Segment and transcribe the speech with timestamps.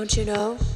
[0.00, 0.69] Don't you know?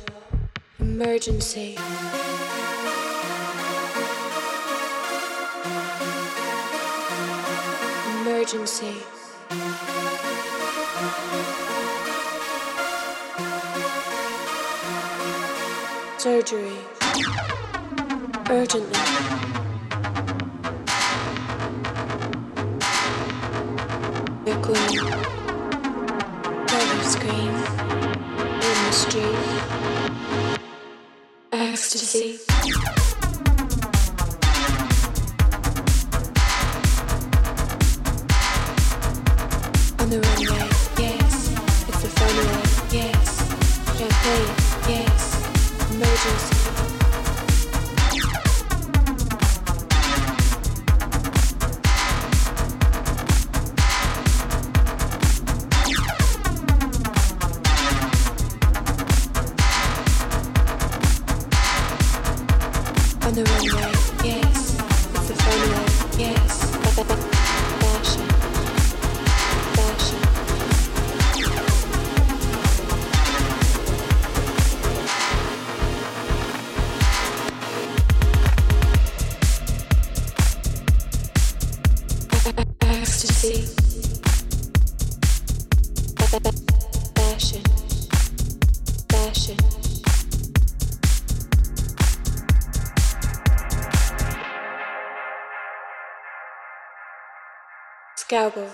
[98.34, 98.68] cowboy.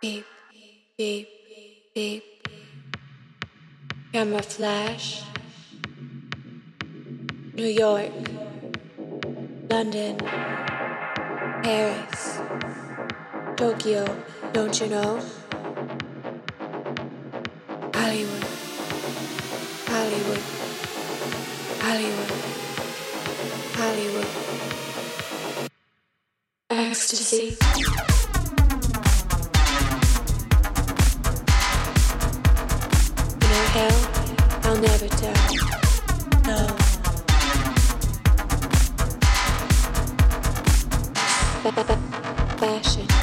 [0.00, 0.24] Beep,
[0.96, 1.28] beep,
[1.92, 2.22] beep.
[4.12, 5.22] Camouflage.
[7.54, 8.12] New York.
[9.68, 10.16] London.
[11.64, 12.38] Paris.
[13.56, 14.04] Tokyo,
[14.52, 15.20] don't you know?
[17.98, 18.46] Hollywood.
[19.90, 20.44] Hollywood.
[21.82, 22.30] Hollywood.
[23.74, 24.30] Hollywood.
[26.70, 27.58] Ecstasy.
[42.62, 43.21] fashion.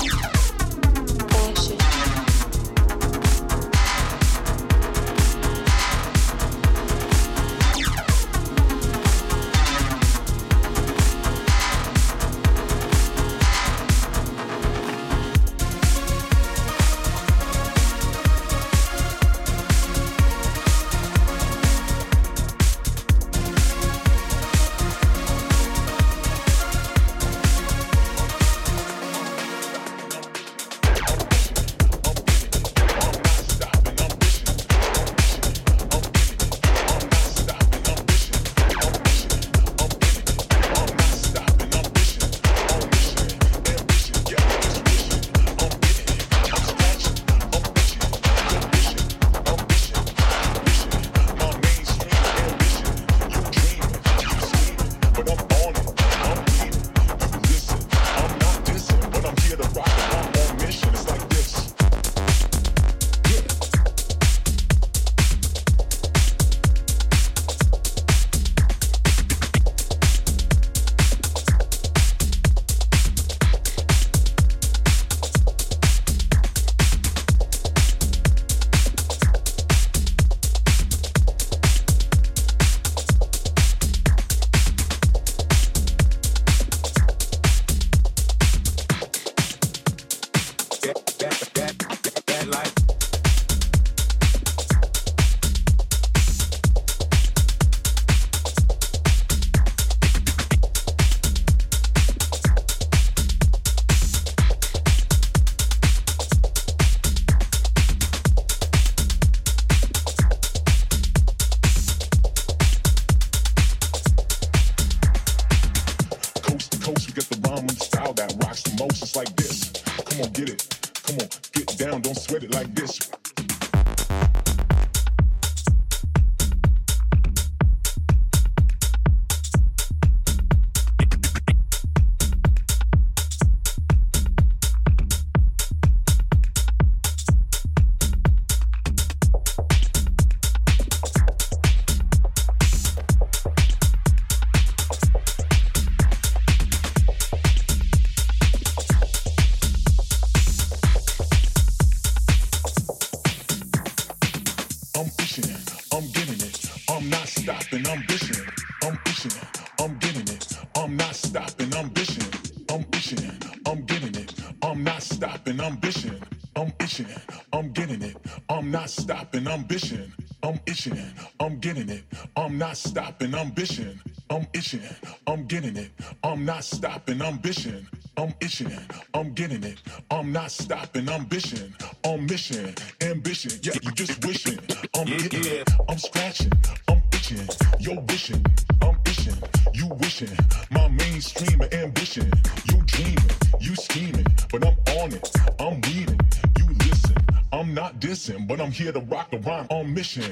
[169.49, 170.11] I'm bitching.
[170.41, 170.97] I'm itching,
[171.39, 172.03] I'm getting it.
[172.37, 173.99] I'm not stopping, I'm bitching.
[174.29, 174.81] I'm itching,
[175.27, 175.91] I'm getting it.
[176.23, 177.85] I'm not stopping, I'm bitching.
[178.15, 178.71] I'm itching,
[179.13, 179.81] I'm getting it.
[180.11, 181.73] I'm not stopping, I'm bitching.
[182.05, 183.51] On mission, ambition.
[183.61, 184.59] Yeah, you just wishing.
[184.95, 185.69] I'm getting it.
[185.89, 186.51] I'm scratching,
[198.19, 200.29] Dissing, but I'm here to rock the rhyme on mission.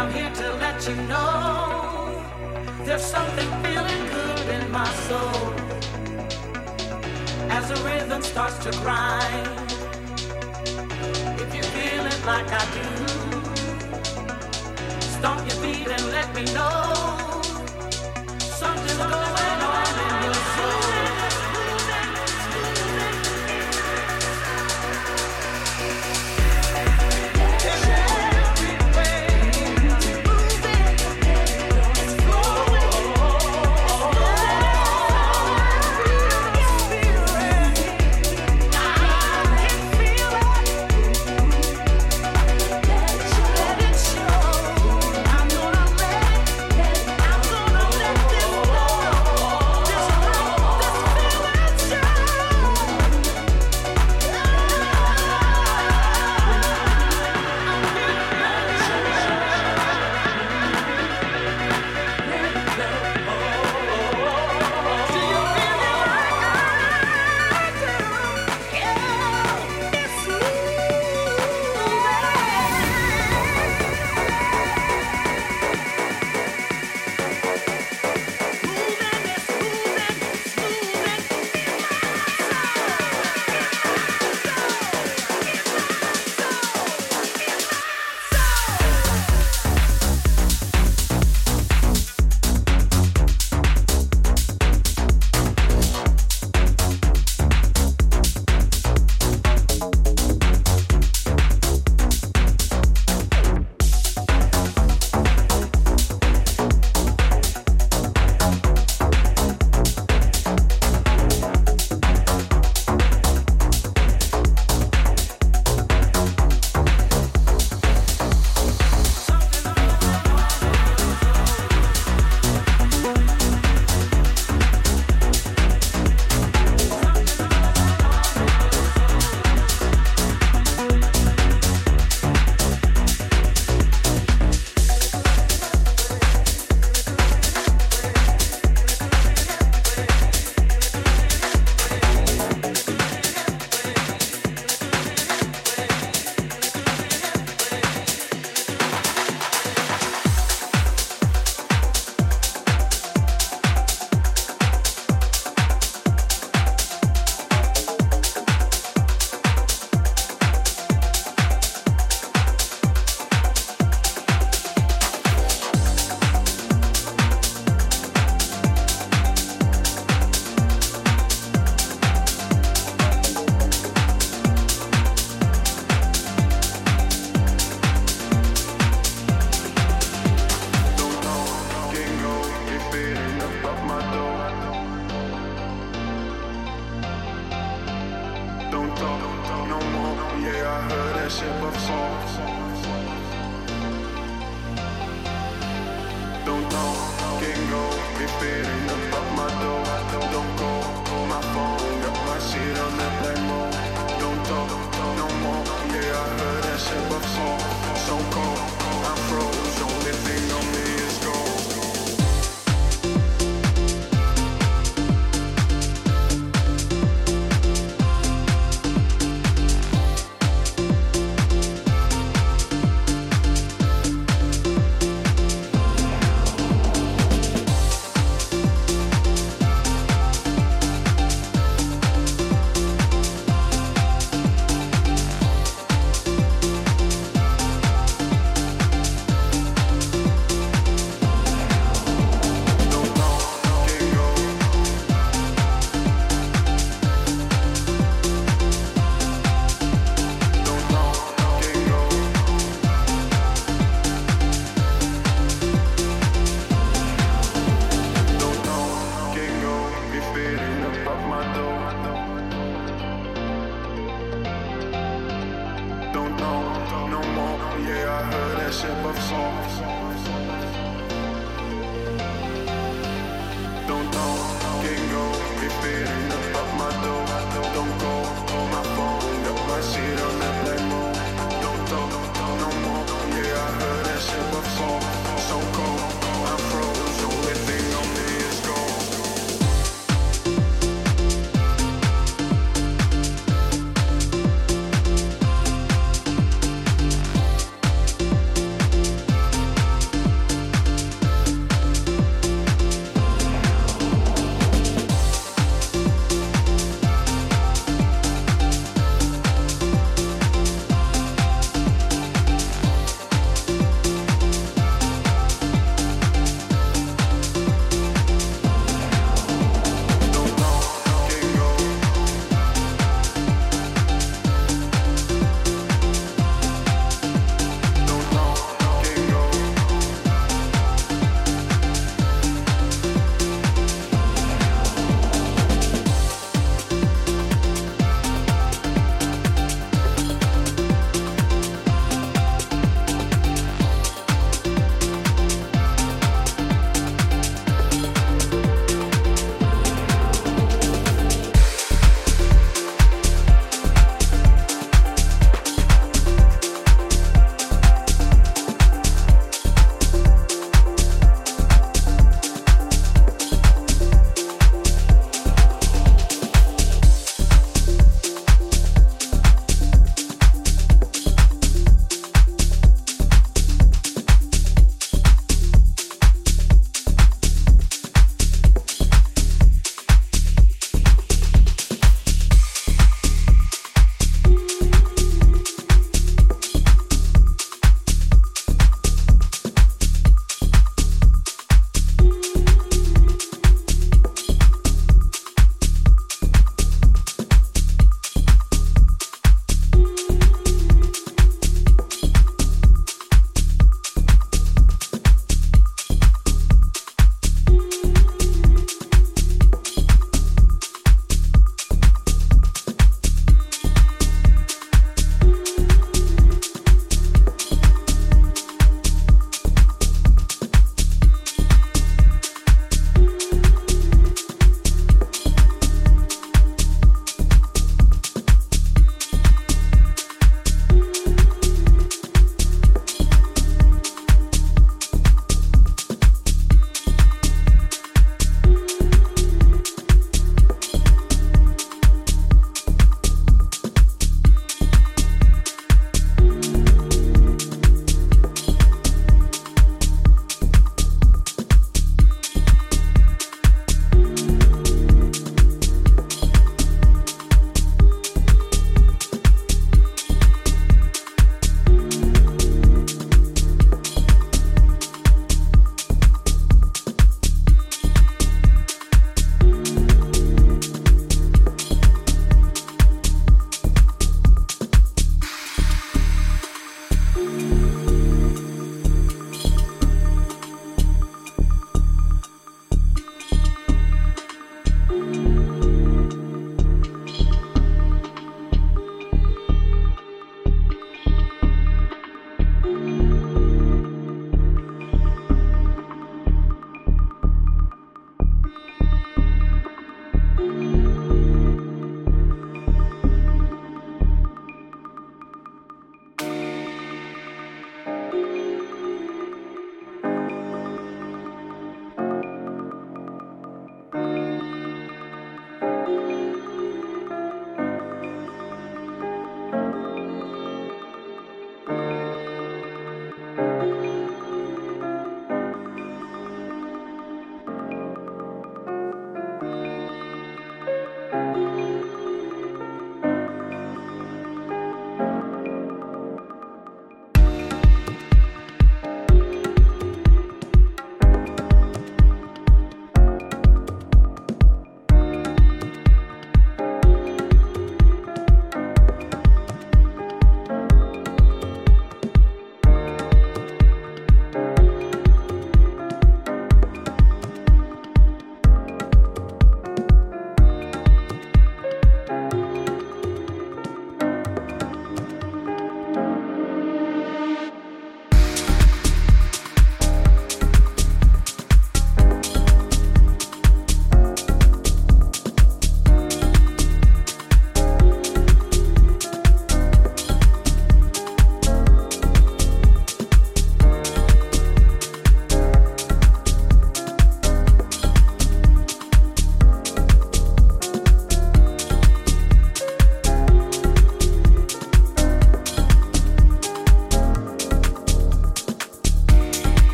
[0.00, 2.24] I'm here to let you know
[2.86, 5.52] there's something feeling good in my soul.
[7.50, 9.46] As the rhythm starts to grind,
[11.38, 12.88] if you feel it like I do,
[15.18, 17.42] stomp your feet and let me know
[18.38, 19.29] something's going.